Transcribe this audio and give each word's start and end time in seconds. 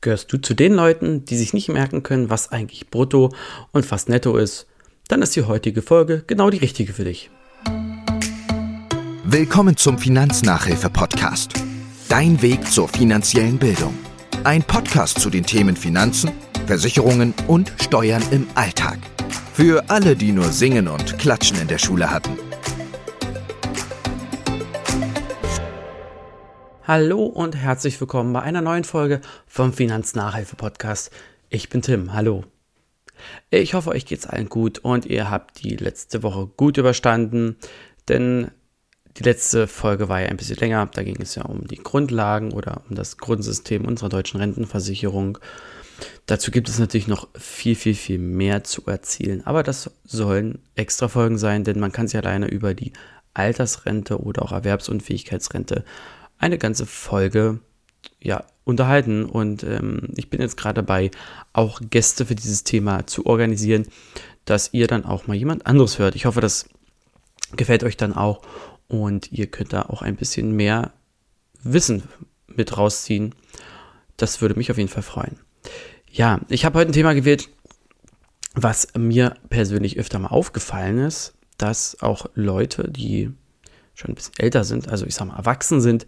Gehörst 0.00 0.32
du 0.32 0.38
zu 0.38 0.54
den 0.54 0.74
Leuten, 0.74 1.24
die 1.24 1.36
sich 1.36 1.54
nicht 1.54 1.68
merken 1.68 2.04
können, 2.04 2.30
was 2.30 2.52
eigentlich 2.52 2.88
brutto 2.88 3.32
und 3.72 3.90
was 3.90 4.06
netto 4.06 4.36
ist? 4.36 4.66
Dann 5.08 5.22
ist 5.22 5.34
die 5.34 5.42
heutige 5.42 5.82
Folge 5.82 6.22
genau 6.24 6.50
die 6.50 6.58
richtige 6.58 6.92
für 6.92 7.02
dich. 7.02 7.30
Willkommen 9.24 9.76
zum 9.76 9.98
Finanznachhilfe-Podcast. 9.98 11.54
Dein 12.08 12.40
Weg 12.42 12.70
zur 12.70 12.88
finanziellen 12.88 13.58
Bildung. 13.58 13.92
Ein 14.44 14.62
Podcast 14.62 15.18
zu 15.18 15.30
den 15.30 15.44
Themen 15.44 15.74
Finanzen, 15.74 16.30
Versicherungen 16.68 17.34
und 17.48 17.72
Steuern 17.82 18.22
im 18.30 18.46
Alltag. 18.54 18.98
Für 19.52 19.90
alle, 19.90 20.14
die 20.14 20.30
nur 20.30 20.52
Singen 20.52 20.86
und 20.86 21.18
Klatschen 21.18 21.60
in 21.60 21.66
der 21.66 21.78
Schule 21.78 22.08
hatten. 22.08 22.38
Hallo 26.88 27.26
und 27.26 27.54
herzlich 27.54 28.00
willkommen 28.00 28.32
bei 28.32 28.40
einer 28.40 28.62
neuen 28.62 28.82
Folge 28.82 29.20
vom 29.46 29.74
Finanznachhilfe-Podcast. 29.74 31.10
Ich 31.50 31.68
bin 31.68 31.82
Tim, 31.82 32.14
hallo. 32.14 32.44
Ich 33.50 33.74
hoffe, 33.74 33.90
euch 33.90 34.06
geht's 34.06 34.26
allen 34.26 34.48
gut 34.48 34.78
und 34.78 35.04
ihr 35.04 35.30
habt 35.30 35.62
die 35.62 35.76
letzte 35.76 36.22
Woche 36.22 36.46
gut 36.46 36.78
überstanden, 36.78 37.56
denn 38.08 38.50
die 39.18 39.22
letzte 39.22 39.66
Folge 39.66 40.08
war 40.08 40.22
ja 40.22 40.28
ein 40.28 40.38
bisschen 40.38 40.56
länger. 40.56 40.88
Da 40.90 41.02
ging 41.02 41.20
es 41.20 41.34
ja 41.34 41.44
um 41.44 41.68
die 41.68 41.76
Grundlagen 41.76 42.54
oder 42.54 42.80
um 42.88 42.96
das 42.96 43.18
Grundsystem 43.18 43.84
unserer 43.84 44.08
deutschen 44.08 44.40
Rentenversicherung. 44.40 45.36
Dazu 46.24 46.50
gibt 46.50 46.70
es 46.70 46.78
natürlich 46.78 47.06
noch 47.06 47.28
viel, 47.38 47.74
viel, 47.74 47.96
viel 47.96 48.18
mehr 48.18 48.64
zu 48.64 48.86
erzielen, 48.86 49.46
aber 49.46 49.62
das 49.62 49.90
sollen 50.06 50.60
extra 50.74 51.08
Folgen 51.08 51.36
sein, 51.36 51.64
denn 51.64 51.80
man 51.80 51.92
kann 51.92 52.08
sich 52.08 52.16
alleine 52.16 52.48
über 52.48 52.72
die 52.72 52.94
Altersrente 53.34 54.22
oder 54.22 54.40
auch 54.40 54.52
Erwerbsunfähigkeitsrente 54.52 55.84
eine 56.38 56.58
ganze 56.58 56.86
Folge 56.86 57.60
ja, 58.20 58.44
unterhalten. 58.64 59.24
Und 59.24 59.62
ähm, 59.62 60.08
ich 60.16 60.30
bin 60.30 60.40
jetzt 60.40 60.56
gerade 60.56 60.82
dabei, 60.82 61.10
auch 61.52 61.80
Gäste 61.90 62.26
für 62.26 62.34
dieses 62.34 62.64
Thema 62.64 63.06
zu 63.06 63.26
organisieren, 63.26 63.86
dass 64.44 64.72
ihr 64.72 64.86
dann 64.86 65.04
auch 65.04 65.26
mal 65.26 65.36
jemand 65.36 65.66
anderes 65.66 65.98
hört. 65.98 66.14
Ich 66.14 66.26
hoffe, 66.26 66.40
das 66.40 66.68
gefällt 67.56 67.84
euch 67.84 67.96
dann 67.96 68.14
auch 68.14 68.42
und 68.88 69.32
ihr 69.32 69.46
könnt 69.46 69.72
da 69.72 69.82
auch 69.82 70.02
ein 70.02 70.16
bisschen 70.16 70.52
mehr 70.52 70.92
Wissen 71.62 72.04
mit 72.46 72.76
rausziehen. 72.76 73.34
Das 74.16 74.40
würde 74.40 74.56
mich 74.56 74.70
auf 74.70 74.78
jeden 74.78 74.88
Fall 74.88 75.02
freuen. 75.02 75.38
Ja, 76.10 76.40
ich 76.48 76.64
habe 76.64 76.78
heute 76.78 76.90
ein 76.90 76.94
Thema 76.94 77.12
gewählt, 77.14 77.48
was 78.54 78.88
mir 78.96 79.36
persönlich 79.50 79.98
öfter 79.98 80.18
mal 80.18 80.28
aufgefallen 80.28 80.98
ist, 80.98 81.34
dass 81.58 82.00
auch 82.00 82.26
Leute, 82.34 82.90
die 82.90 83.30
schon 83.94 84.10
ein 84.10 84.14
bisschen 84.14 84.34
älter 84.38 84.64
sind, 84.64 84.88
also 84.88 85.06
ich 85.06 85.14
sage 85.14 85.30
mal 85.30 85.36
erwachsen 85.36 85.80
sind, 85.80 86.06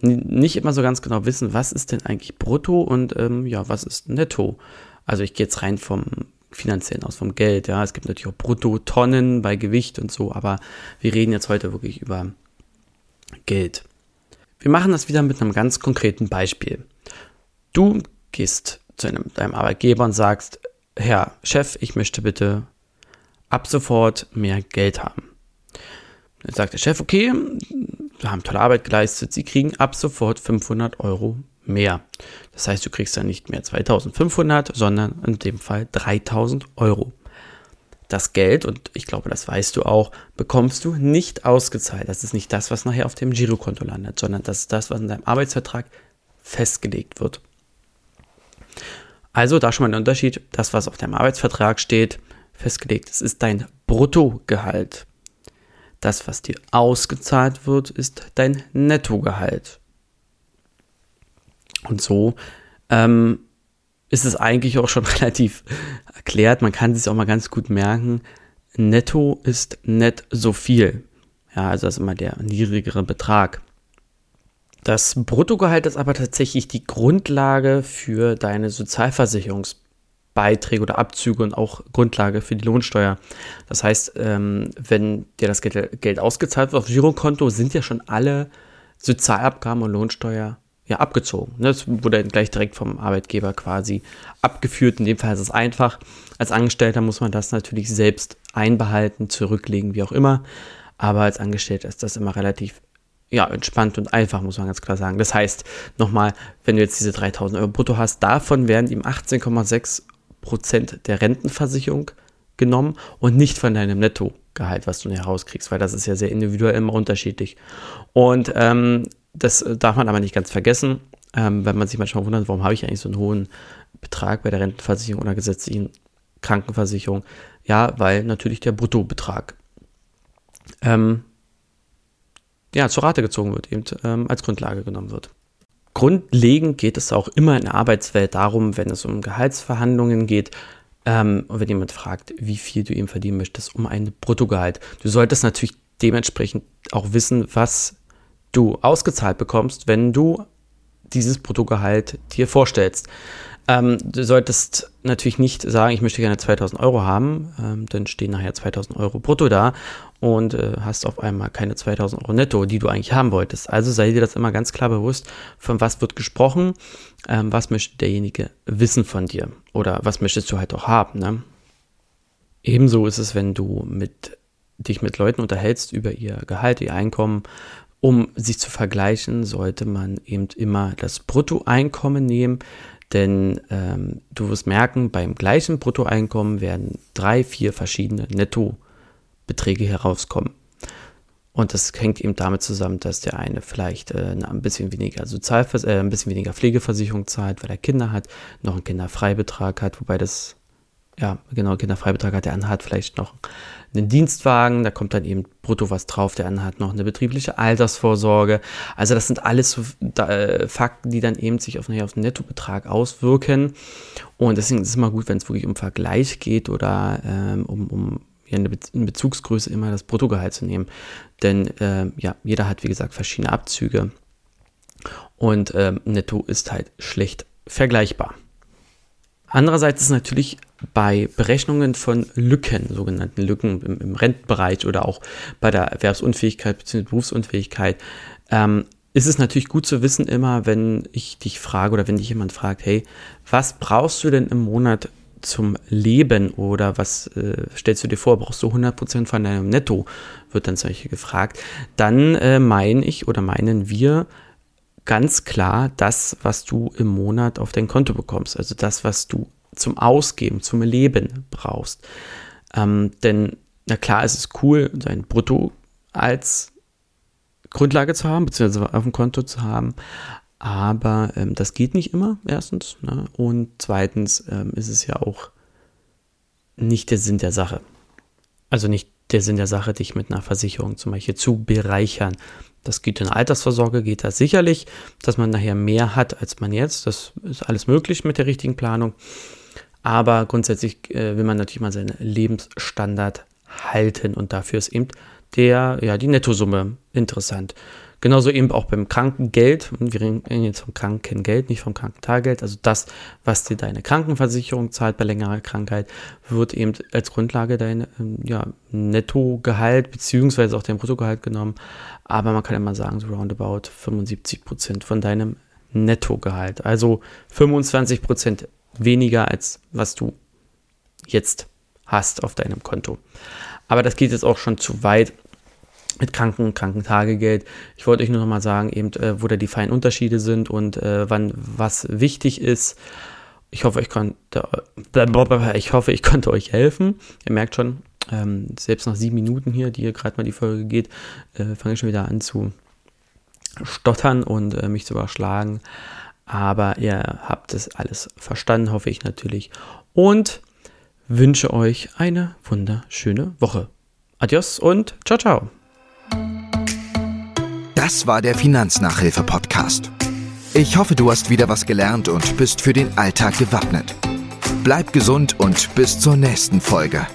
nicht 0.00 0.56
immer 0.56 0.72
so 0.72 0.82
ganz 0.82 1.02
genau 1.02 1.24
wissen, 1.24 1.52
was 1.52 1.72
ist 1.72 1.92
denn 1.92 2.04
eigentlich 2.04 2.38
brutto 2.38 2.82
und 2.82 3.16
ähm, 3.16 3.46
ja, 3.46 3.68
was 3.68 3.84
ist 3.84 4.08
netto. 4.08 4.58
Also 5.06 5.22
ich 5.22 5.34
gehe 5.34 5.46
jetzt 5.46 5.62
rein 5.62 5.78
vom 5.78 6.04
finanziellen 6.50 7.04
aus, 7.04 7.16
vom 7.16 7.34
Geld, 7.34 7.68
ja. 7.68 7.82
Es 7.82 7.92
gibt 7.92 8.08
natürlich 8.08 8.26
auch 8.26 8.36
Bruttotonnen 8.36 9.42
bei 9.42 9.56
Gewicht 9.56 9.98
und 9.98 10.10
so, 10.10 10.32
aber 10.32 10.58
wir 11.00 11.14
reden 11.14 11.32
jetzt 11.32 11.48
heute 11.48 11.72
wirklich 11.72 12.00
über 12.00 12.32
Geld. 13.46 13.84
Wir 14.60 14.70
machen 14.70 14.92
das 14.92 15.08
wieder 15.08 15.22
mit 15.22 15.40
einem 15.40 15.52
ganz 15.52 15.80
konkreten 15.80 16.28
Beispiel. 16.28 16.84
Du 17.72 18.02
gehst 18.32 18.80
zu 18.96 19.08
einem, 19.08 19.24
deinem 19.34 19.54
Arbeitgeber 19.54 20.04
und 20.04 20.12
sagst, 20.12 20.60
Herr 20.96 21.32
Chef, 21.42 21.76
ich 21.80 21.94
möchte 21.94 22.22
bitte 22.22 22.66
ab 23.50 23.66
sofort 23.66 24.26
mehr 24.32 24.62
Geld 24.62 25.02
haben. 25.02 25.22
Dann 26.42 26.54
sagt 26.54 26.72
der 26.72 26.78
Chef, 26.78 27.00
okay, 27.00 27.32
haben 28.24 28.42
tolle 28.42 28.60
Arbeit 28.60 28.84
geleistet, 28.84 29.32
Sie 29.32 29.44
kriegen 29.44 29.76
ab 29.76 29.94
sofort 29.94 30.40
500 30.40 31.00
Euro 31.00 31.36
mehr. 31.64 32.00
Das 32.52 32.66
heißt, 32.66 32.84
du 32.84 32.90
kriegst 32.90 33.16
dann 33.16 33.26
nicht 33.26 33.50
mehr 33.50 33.62
2500, 33.62 34.74
sondern 34.74 35.22
in 35.26 35.38
dem 35.38 35.58
Fall 35.58 35.86
3000 35.92 36.66
Euro. 36.76 37.12
Das 38.08 38.32
Geld, 38.32 38.64
und 38.64 38.90
ich 38.94 39.06
glaube, 39.06 39.28
das 39.28 39.46
weißt 39.46 39.76
du 39.76 39.82
auch, 39.82 40.10
bekommst 40.36 40.84
du 40.84 40.94
nicht 40.94 41.44
ausgezahlt. 41.44 42.08
Das 42.08 42.24
ist 42.24 42.32
nicht 42.32 42.52
das, 42.52 42.70
was 42.70 42.86
nachher 42.86 43.04
auf 43.04 43.14
dem 43.14 43.32
Girokonto 43.32 43.84
landet, 43.84 44.18
sondern 44.18 44.42
das 44.42 44.60
ist 44.60 44.72
das, 44.72 44.90
was 44.90 45.00
in 45.00 45.08
deinem 45.08 45.24
Arbeitsvertrag 45.24 45.84
festgelegt 46.42 47.20
wird. 47.20 47.42
Also 49.34 49.58
da 49.58 49.72
schon 49.72 49.84
mal 49.84 49.94
ein 49.94 50.00
Unterschied. 50.00 50.40
Das, 50.52 50.72
was 50.72 50.88
auf 50.88 50.96
deinem 50.96 51.14
Arbeitsvertrag 51.14 51.78
steht, 51.80 52.18
festgelegt, 52.54 53.10
das 53.10 53.20
ist 53.20 53.42
dein 53.42 53.66
Bruttogehalt. 53.86 55.06
Das, 56.00 56.28
was 56.28 56.42
dir 56.42 56.54
ausgezahlt 56.70 57.66
wird, 57.66 57.90
ist 57.90 58.26
dein 58.34 58.62
Nettogehalt. 58.72 59.80
Und 61.84 62.00
so 62.00 62.34
ähm, 62.88 63.40
ist 64.08 64.24
es 64.24 64.36
eigentlich 64.36 64.78
auch 64.78 64.88
schon 64.88 65.06
relativ 65.20 65.64
erklärt. 66.14 66.62
Man 66.62 66.72
kann 66.72 66.94
sich 66.94 67.08
auch 67.08 67.14
mal 67.14 67.26
ganz 67.26 67.50
gut 67.50 67.70
merken. 67.70 68.22
Netto 68.76 69.40
ist 69.42 69.78
net 69.82 70.24
so 70.30 70.52
viel. 70.52 71.04
Ja, 71.54 71.70
also 71.70 71.86
das 71.86 71.94
ist 71.94 72.00
immer 72.00 72.14
der 72.14 72.36
niedrigere 72.40 73.02
Betrag. 73.02 73.60
Das 74.84 75.14
Bruttogehalt 75.16 75.86
ist 75.86 75.96
aber 75.96 76.14
tatsächlich 76.14 76.68
die 76.68 76.84
Grundlage 76.84 77.82
für 77.82 78.36
deine 78.36 78.70
Sozialversicherungs 78.70 79.80
Beiträge 80.38 80.82
oder 80.82 80.98
Abzüge 80.98 81.42
und 81.42 81.52
auch 81.52 81.80
Grundlage 81.92 82.42
für 82.42 82.54
die 82.54 82.64
Lohnsteuer. 82.64 83.18
Das 83.68 83.82
heißt, 83.82 84.12
ähm, 84.18 84.70
wenn 84.78 85.24
dir 85.40 85.48
das 85.48 85.60
Geld, 85.60 86.20
ausgezahlt 86.20 86.70
wird 86.70 86.80
auf 86.80 86.88
Girokonto, 86.88 87.50
sind 87.50 87.74
ja 87.74 87.82
schon 87.82 88.02
alle 88.06 88.48
Sozialabgaben 88.98 89.82
und 89.82 89.90
Lohnsteuer 89.90 90.58
ja 90.86 90.96
abgezogen. 90.98 91.54
Ne? 91.58 91.66
Das 91.66 91.88
wurde 91.88 92.22
gleich 92.22 92.52
direkt 92.52 92.76
vom 92.76 93.00
Arbeitgeber 93.00 93.52
quasi 93.52 94.02
abgeführt. 94.40 95.00
In 95.00 95.06
dem 95.06 95.18
Fall 95.18 95.34
ist 95.34 95.40
es 95.40 95.50
einfach. 95.50 95.98
Als 96.38 96.52
Angestellter 96.52 97.00
muss 97.00 97.20
man 97.20 97.32
das 97.32 97.50
natürlich 97.50 97.92
selbst 97.92 98.36
einbehalten, 98.52 99.30
zurücklegen, 99.30 99.96
wie 99.96 100.04
auch 100.04 100.12
immer. 100.12 100.44
Aber 100.98 101.22
als 101.22 101.38
Angestellter 101.38 101.88
ist 101.88 102.04
das 102.04 102.16
immer 102.16 102.36
relativ 102.36 102.80
ja, 103.28 103.44
entspannt 103.48 103.98
und 103.98 104.14
einfach, 104.14 104.40
muss 104.40 104.58
man 104.58 104.68
ganz 104.68 104.82
klar 104.82 104.96
sagen. 104.96 105.18
Das 105.18 105.34
heißt, 105.34 105.64
nochmal, 105.98 106.32
wenn 106.64 106.76
du 106.76 106.82
jetzt 106.82 107.00
diese 107.00 107.10
3000 107.10 107.58
Euro 107.60 107.72
brutto 107.72 107.96
hast, 107.96 108.22
davon 108.22 108.68
werden 108.68 108.88
ihm 108.88 109.02
18,6 109.02 110.02
Prozent 110.40 111.00
der 111.06 111.20
Rentenversicherung 111.20 112.10
genommen 112.56 112.96
und 113.18 113.36
nicht 113.36 113.58
von 113.58 113.74
deinem 113.74 113.98
Nettogehalt, 113.98 114.86
was 114.86 115.00
du 115.00 115.10
herauskriegst, 115.10 115.70
weil 115.70 115.78
das 115.78 115.94
ist 115.94 116.06
ja 116.06 116.16
sehr 116.16 116.30
individuell 116.30 116.74
immer 116.74 116.92
unterschiedlich. 116.92 117.56
Und 118.12 118.52
ähm, 118.54 119.04
das 119.32 119.64
darf 119.78 119.96
man 119.96 120.08
aber 120.08 120.20
nicht 120.20 120.34
ganz 120.34 120.50
vergessen, 120.50 121.00
ähm, 121.34 121.64
wenn 121.64 121.78
man 121.78 121.88
sich 121.88 121.98
manchmal 121.98 122.24
wundert, 122.24 122.48
warum 122.48 122.64
habe 122.64 122.74
ich 122.74 122.84
eigentlich 122.84 123.00
so 123.00 123.08
einen 123.08 123.18
hohen 123.18 123.48
Betrag 124.00 124.42
bei 124.42 124.50
der 124.50 124.60
Rentenversicherung 124.60 125.22
oder 125.22 125.34
gesetzlichen 125.34 125.90
Krankenversicherung? 126.40 127.24
Ja, 127.64 127.94
weil 127.98 128.24
natürlich 128.24 128.60
der 128.60 128.72
Bruttobetrag 128.72 129.54
ähm, 130.82 131.24
ja, 132.74 132.88
zur 132.88 133.04
Rate 133.04 133.22
gezogen 133.22 133.54
wird, 133.54 133.72
eben 133.72 133.84
ähm, 134.04 134.28
als 134.28 134.42
Grundlage 134.42 134.82
genommen 134.82 135.10
wird. 135.10 135.30
Grundlegend 135.98 136.78
geht 136.78 136.96
es 136.96 137.12
auch 137.12 137.26
immer 137.26 137.56
in 137.56 137.62
der 137.62 137.74
Arbeitswelt 137.74 138.36
darum, 138.36 138.76
wenn 138.76 138.88
es 138.88 139.04
um 139.04 139.20
Gehaltsverhandlungen 139.20 140.28
geht, 140.28 140.52
ähm, 141.04 141.46
und 141.48 141.58
wenn 141.58 141.66
jemand 141.66 141.90
fragt, 141.90 142.34
wie 142.38 142.56
viel 142.56 142.84
du 142.84 142.92
ihm 142.92 143.08
verdienen 143.08 143.36
möchtest, 143.36 143.74
um 143.74 143.84
ein 143.84 144.12
Bruttogehalt. 144.20 144.78
Du 145.02 145.08
solltest 145.08 145.42
natürlich 145.42 145.74
dementsprechend 146.00 146.62
auch 146.92 147.14
wissen, 147.14 147.48
was 147.52 147.96
du 148.52 148.78
ausgezahlt 148.80 149.38
bekommst, 149.38 149.88
wenn 149.88 150.12
du 150.12 150.44
dieses 151.02 151.38
Bruttogehalt 151.38 152.20
dir 152.30 152.46
vorstellst. 152.46 153.08
Ähm, 153.70 153.98
du 154.02 154.24
solltest 154.24 154.90
natürlich 155.02 155.38
nicht 155.38 155.60
sagen, 155.60 155.92
ich 155.92 156.00
möchte 156.00 156.22
gerne 156.22 156.38
2000 156.38 156.80
Euro 156.80 157.02
haben, 157.02 157.52
ähm, 157.62 157.86
dann 157.86 158.06
stehen 158.06 158.30
nachher 158.30 158.54
2000 158.54 158.98
Euro 158.98 159.18
brutto 159.18 159.50
da 159.50 159.74
und 160.20 160.54
äh, 160.54 160.78
hast 160.80 161.04
auf 161.04 161.20
einmal 161.20 161.50
keine 161.50 161.74
2000 161.74 162.22
Euro 162.22 162.32
netto, 162.32 162.64
die 162.64 162.78
du 162.78 162.88
eigentlich 162.88 163.12
haben 163.12 163.30
wolltest. 163.30 163.68
Also 163.68 163.92
sei 163.92 164.12
dir 164.12 164.22
das 164.22 164.36
immer 164.36 164.52
ganz 164.52 164.72
klar 164.72 164.88
bewusst, 164.88 165.30
von 165.58 165.82
was 165.82 166.00
wird 166.00 166.16
gesprochen, 166.16 166.72
ähm, 167.28 167.52
was 167.52 167.68
möchte 167.68 167.98
derjenige 167.98 168.50
wissen 168.64 169.04
von 169.04 169.26
dir 169.26 169.50
oder 169.74 170.00
was 170.02 170.22
möchtest 170.22 170.50
du 170.50 170.56
halt 170.56 170.72
auch 170.72 170.88
haben. 170.88 171.18
Ne? 171.18 171.42
Ebenso 172.62 173.06
ist 173.06 173.18
es, 173.18 173.34
wenn 173.34 173.52
du 173.52 173.84
mit, 173.86 174.38
dich 174.78 175.02
mit 175.02 175.18
Leuten 175.18 175.42
unterhältst 175.42 175.92
über 175.92 176.12
ihr 176.12 176.38
Gehalt, 176.46 176.80
ihr 176.80 176.94
Einkommen. 176.94 177.42
Um 178.00 178.28
sich 178.36 178.60
zu 178.60 178.70
vergleichen, 178.70 179.44
sollte 179.44 179.84
man 179.84 180.20
eben 180.24 180.46
immer 180.56 180.92
das 180.96 181.18
Bruttoeinkommen 181.18 182.24
nehmen, 182.24 182.60
denn 183.12 183.60
ähm, 183.70 184.20
du 184.34 184.48
wirst 184.48 184.66
merken, 184.66 185.10
beim 185.10 185.34
gleichen 185.34 185.78
Bruttoeinkommen 185.78 186.60
werden 186.60 186.98
drei, 187.14 187.42
vier 187.42 187.72
verschiedene 187.72 188.26
Nettobeträge 188.30 189.86
herauskommen. 189.86 190.54
Und 191.52 191.74
das 191.74 191.92
hängt 191.98 192.20
eben 192.20 192.36
damit 192.36 192.62
zusammen, 192.62 193.00
dass 193.00 193.20
der 193.20 193.38
eine 193.38 193.62
vielleicht 193.62 194.12
äh, 194.12 194.36
ein 194.40 194.62
bisschen 194.62 194.92
weniger 194.92 195.26
Sozialvers 195.26 195.82
äh, 195.84 195.98
ein 195.98 196.10
bisschen 196.10 196.30
weniger 196.30 196.52
Pflegeversicherung 196.52 197.26
zahlt, 197.26 197.62
weil 197.62 197.70
er 197.70 197.78
Kinder 197.78 198.12
hat, 198.12 198.28
noch 198.62 198.74
einen 198.74 198.84
Kinderfreibetrag 198.84 199.82
hat, 199.82 200.00
wobei 200.00 200.18
das 200.18 200.54
ja, 201.18 201.38
genau, 201.52 201.76
Kinderfreibetrag 201.76 202.32
hat, 202.32 202.44
der 202.44 202.52
andere 202.52 202.70
hat 202.70 202.82
vielleicht 202.82 203.16
noch 203.18 203.34
einen 203.94 204.08
Dienstwagen, 204.08 204.84
da 204.84 204.90
kommt 204.90 205.14
dann 205.14 205.24
eben 205.24 205.44
brutto 205.62 205.90
was 205.90 206.06
drauf, 206.06 206.34
der 206.34 206.46
andere 206.46 206.66
hat 206.66 206.78
noch 206.78 206.92
eine 206.92 207.04
betriebliche 207.04 207.58
Altersvorsorge. 207.58 208.60
Also 208.96 209.14
das 209.14 209.26
sind 209.26 209.44
alles 209.44 209.72
so 209.72 209.82
äh, 210.22 210.68
Fakten, 210.68 211.10
die 211.10 211.20
dann 211.20 211.36
eben 211.36 211.58
sich 211.58 211.78
auf, 211.78 211.88
auf 211.88 212.12
den 212.12 212.22
Nettobetrag 212.22 212.86
auswirken. 212.86 213.72
Und 214.36 214.58
deswegen 214.58 214.82
ist 214.82 214.90
es 214.90 214.96
immer 214.96 215.10
gut, 215.10 215.28
wenn 215.28 215.38
es 215.38 215.48
wirklich 215.48 215.66
um 215.66 215.74
Vergleich 215.74 216.38
geht 216.38 216.68
oder 216.68 217.20
ähm, 217.24 217.64
um, 217.66 217.86
um 217.88 218.20
ja, 218.46 218.58
eine, 218.58 218.68
Be 218.68 218.78
eine 218.94 219.06
Bezugsgröße 219.06 219.70
immer 219.70 219.90
das 219.90 220.02
Bruttogehalt 220.02 220.52
zu 220.52 220.66
nehmen. 220.66 220.86
Denn 221.42 221.66
äh, 221.78 222.10
ja, 222.18 222.36
jeder 222.44 222.68
hat, 222.68 222.84
wie 222.84 222.88
gesagt, 222.88 223.14
verschiedene 223.14 223.52
Abzüge. 223.52 224.10
Und 225.36 225.72
ähm, 225.74 226.00
Netto 226.04 226.44
ist 226.46 226.72
halt 226.72 226.92
schlecht 226.98 227.46
vergleichbar. 227.66 228.34
Andererseits 229.50 230.02
ist 230.02 230.10
natürlich 230.10 230.58
bei 230.94 231.28
Berechnungen 231.36 231.94
von 231.94 232.26
Lücken, 232.34 232.86
sogenannten 232.94 233.42
Lücken 233.42 233.80
im, 233.82 233.98
im 233.98 234.14
Rentenbereich 234.14 234.86
oder 234.86 235.06
auch 235.06 235.20
bei 235.60 235.70
der 235.70 235.84
Erwerbsunfähigkeit 235.84 236.78
bzw. 236.78 237.02
Berufsunfähigkeit, 237.02 237.96
ähm, 238.50 238.84
ist 239.14 239.26
es 239.26 239.38
natürlich 239.38 239.68
gut 239.68 239.86
zu 239.86 240.02
wissen 240.02 240.26
immer, 240.26 240.66
wenn 240.66 241.08
ich 241.12 241.38
dich 241.38 241.58
frage 241.58 241.94
oder 241.94 242.06
wenn 242.06 242.18
dich 242.18 242.28
jemand 242.28 242.52
fragt, 242.52 242.84
hey, 242.84 243.02
was 243.50 243.74
brauchst 243.78 244.22
du 244.22 244.30
denn 244.30 244.46
im 244.48 244.60
Monat 244.60 245.08
zum 245.40 245.76
Leben 245.88 246.50
oder 246.50 246.98
was 246.98 247.28
äh, 247.28 247.66
stellst 247.76 248.04
du 248.04 248.08
dir 248.08 248.16
vor, 248.16 248.38
brauchst 248.38 248.62
du 248.62 248.68
100% 248.68 249.26
von 249.26 249.44
deinem 249.44 249.68
Netto, 249.68 250.04
wird 250.50 250.66
dann 250.66 250.76
solche 250.76 251.08
gefragt, 251.08 251.58
dann 251.96 252.34
äh, 252.36 252.58
meine 252.58 253.04
ich 253.04 253.28
oder 253.28 253.40
meinen 253.40 253.88
wir 253.88 254.26
ganz 255.08 255.44
klar 255.44 255.90
das, 255.96 256.36
was 256.42 256.66
du 256.66 256.92
im 256.98 257.06
Monat 257.06 257.58
auf 257.58 257.72
dein 257.72 257.88
Konto 257.88 258.12
bekommst, 258.12 258.58
also 258.58 258.74
das, 258.74 259.04
was 259.04 259.26
du 259.26 259.48
zum 259.74 259.96
Ausgeben, 259.96 260.60
zum 260.60 260.82
Leben 260.82 261.46
brauchst. 261.50 262.06
Ähm, 262.74 263.12
denn, 263.22 263.56
na 263.86 263.96
klar, 263.96 264.22
es 264.22 264.34
ist 264.34 264.62
cool, 264.62 264.90
sein 265.02 265.22
Brutto 265.22 265.72
als 266.12 266.72
Grundlage 267.70 268.12
zu 268.12 268.28
haben, 268.28 268.44
beziehungsweise 268.44 268.92
auf 268.92 269.02
dem 269.02 269.12
Konto 269.12 269.42
zu 269.42 269.62
haben. 269.62 269.94
Aber 270.58 271.32
ähm, 271.36 271.54
das 271.54 271.72
geht 271.72 271.94
nicht 271.94 272.12
immer, 272.12 272.36
erstens. 272.46 272.98
Ne? 273.00 273.24
Und 273.32 273.70
zweitens 273.78 274.44
ähm, 274.50 274.72
ist 274.74 274.88
es 274.88 275.06
ja 275.06 275.16
auch 275.16 275.50
nicht 276.76 277.10
der 277.10 277.18
Sinn 277.18 277.38
der 277.38 277.52
Sache. 277.52 277.80
Also 278.68 278.88
nicht 278.88 279.10
der 279.30 279.42
Sinn 279.42 279.56
der 279.56 279.66
Sache, 279.66 279.92
dich 279.92 280.14
mit 280.14 280.30
einer 280.30 280.42
Versicherung 280.42 280.96
zum 280.96 281.12
Beispiel 281.12 281.34
zu 281.34 281.62
bereichern. 281.62 282.36
Das 282.84 283.02
geht 283.02 283.20
in 283.20 283.26
der 283.26 283.36
Altersvorsorge, 283.36 284.02
geht 284.02 284.24
das 284.24 284.38
sicherlich, 284.38 284.86
dass 285.22 285.36
man 285.36 285.50
nachher 285.50 285.74
mehr 285.74 286.16
hat, 286.16 286.40
als 286.40 286.60
man 286.60 286.72
jetzt. 286.72 287.06
Das 287.06 287.32
ist 287.42 287.62
alles 287.62 287.86
möglich 287.86 288.24
mit 288.24 288.38
der 288.38 288.46
richtigen 288.46 288.76
Planung. 288.76 289.14
Aber 290.02 290.46
grundsätzlich 290.46 291.14
äh, 291.14 291.36
will 291.36 291.44
man 291.44 291.56
natürlich 291.56 291.80
mal 291.80 291.92
seinen 291.92 292.14
Lebensstandard 292.18 293.44
halten 293.68 294.34
und 294.34 294.52
dafür 294.52 294.78
ist 294.78 294.88
eben 294.88 295.08
der, 295.56 295.98
ja, 296.02 296.16
die 296.16 296.28
Nettosumme 296.28 296.96
interessant. 297.12 297.74
Genauso 298.20 298.50
eben 298.50 298.72
auch 298.72 298.86
beim 298.86 299.08
Krankengeld. 299.08 299.90
Wir 299.98 300.20
reden 300.20 300.64
jetzt 300.64 300.80
vom 300.80 300.92
Krankengeld, 300.92 301.68
nicht 301.68 301.82
vom 301.82 301.94
Krankentagegeld. 301.94 302.62
Also 302.62 302.76
das, 302.82 303.06
was 303.44 303.62
dir 303.62 303.76
deine 303.76 304.02
Krankenversicherung 304.02 304.90
zahlt 304.90 305.16
bei 305.16 305.24
längerer 305.24 305.60
Krankheit, 305.60 306.08
wird 306.48 306.74
eben 306.74 306.94
als 307.12 307.30
Grundlage 307.30 307.78
dein 307.78 308.08
ähm, 308.18 308.38
ja, 308.42 308.66
Nettogehalt 308.90 310.10
beziehungsweise 310.10 310.76
auch 310.76 310.82
dein 310.82 310.98
Bruttogehalt 310.98 311.44
genommen. 311.44 311.76
Aber 312.24 312.52
man 312.52 312.64
kann 312.64 312.76
immer 312.76 312.96
sagen, 312.96 313.20
so 313.20 313.28
roundabout 313.28 313.82
75 313.88 314.64
Prozent 314.64 315.04
von 315.04 315.20
deinem 315.20 315.56
Nettogehalt. 315.92 316.84
Also 316.84 317.20
25 317.50 318.20
Prozent 318.20 318.68
weniger 318.98 319.48
als 319.48 319.80
was 319.92 320.16
du 320.16 320.32
jetzt 321.26 321.68
hast 322.06 322.42
auf 322.42 322.56
deinem 322.56 322.82
Konto. 322.82 323.18
Aber 323.86 324.02
das 324.02 324.16
geht 324.16 324.32
jetzt 324.32 324.44
auch 324.44 324.58
schon 324.58 324.76
zu 324.76 325.02
weit 325.02 325.32
mit 326.20 326.32
Kranken, 326.32 326.74
Krankentagegeld. 326.74 327.64
Ich 327.96 328.06
wollte 328.06 328.22
euch 328.22 328.28
nur 328.28 328.40
noch 328.40 328.46
mal 328.46 328.60
sagen, 328.60 328.90
eben, 328.90 329.12
äh, 329.14 329.40
wo 329.42 329.48
da 329.48 329.56
die 329.56 329.66
feinen 329.66 329.92
Unterschiede 329.92 330.40
sind 330.40 330.70
und 330.70 330.96
äh, 330.96 331.28
wann 331.28 331.52
was 331.54 332.06
wichtig 332.10 332.60
ist. 332.60 332.98
Ich 333.70 333.84
hoffe, 333.84 334.00
ich 334.00 334.08
konnte, 334.08 334.68
ich 335.74 335.92
hoffe, 335.92 336.12
ich 336.12 336.22
konnte 336.24 336.50
euch 336.50 336.72
helfen. 336.72 337.20
Ihr 337.46 337.52
merkt 337.52 337.74
schon, 337.74 337.98
ähm, 338.30 338.68
selbst 338.78 339.06
nach 339.06 339.16
sieben 339.16 339.34
Minuten 339.34 339.72
hier, 339.72 339.90
die 339.90 340.02
hier 340.02 340.12
gerade 340.12 340.36
mal 340.36 340.44
die 340.44 340.52
Folge 340.52 340.84
geht, 340.84 341.08
äh, 341.54 341.74
fange 341.74 341.94
ich 341.94 342.00
schon 342.00 342.08
wieder 342.08 342.28
an 342.28 342.40
zu 342.40 342.72
stottern 343.82 344.42
und 344.42 344.74
äh, 344.74 344.88
mich 344.88 345.06
zu 345.06 345.14
überschlagen. 345.14 345.80
Aber 346.46 346.98
ihr 346.98 347.40
habt 347.42 347.74
es 347.74 347.94
alles 347.94 348.28
verstanden, 348.36 348.90
hoffe 348.90 349.10
ich 349.10 349.22
natürlich. 349.22 349.70
Und 350.14 350.62
wünsche 351.28 351.72
euch 351.72 352.08
eine 352.16 352.56
wunderschöne 352.64 353.54
Woche. 353.60 353.88
Adios 354.38 354.78
und 354.78 355.14
ciao, 355.24 355.38
ciao. 355.38 355.77
Das 358.08 358.26
war 358.26 358.40
der 358.40 358.54
Finanznachhilfe-Podcast. 358.54 360.10
Ich 360.72 360.96
hoffe, 360.96 361.14
du 361.14 361.30
hast 361.30 361.50
wieder 361.50 361.68
was 361.68 361.84
gelernt 361.84 362.30
und 362.30 362.56
bist 362.56 362.80
für 362.80 362.94
den 362.94 363.18
Alltag 363.18 363.58
gewappnet. 363.58 364.14
Bleib 364.82 365.12
gesund 365.12 365.60
und 365.60 365.94
bis 365.94 366.18
zur 366.18 366.38
nächsten 366.38 366.80
Folge. 366.80 367.26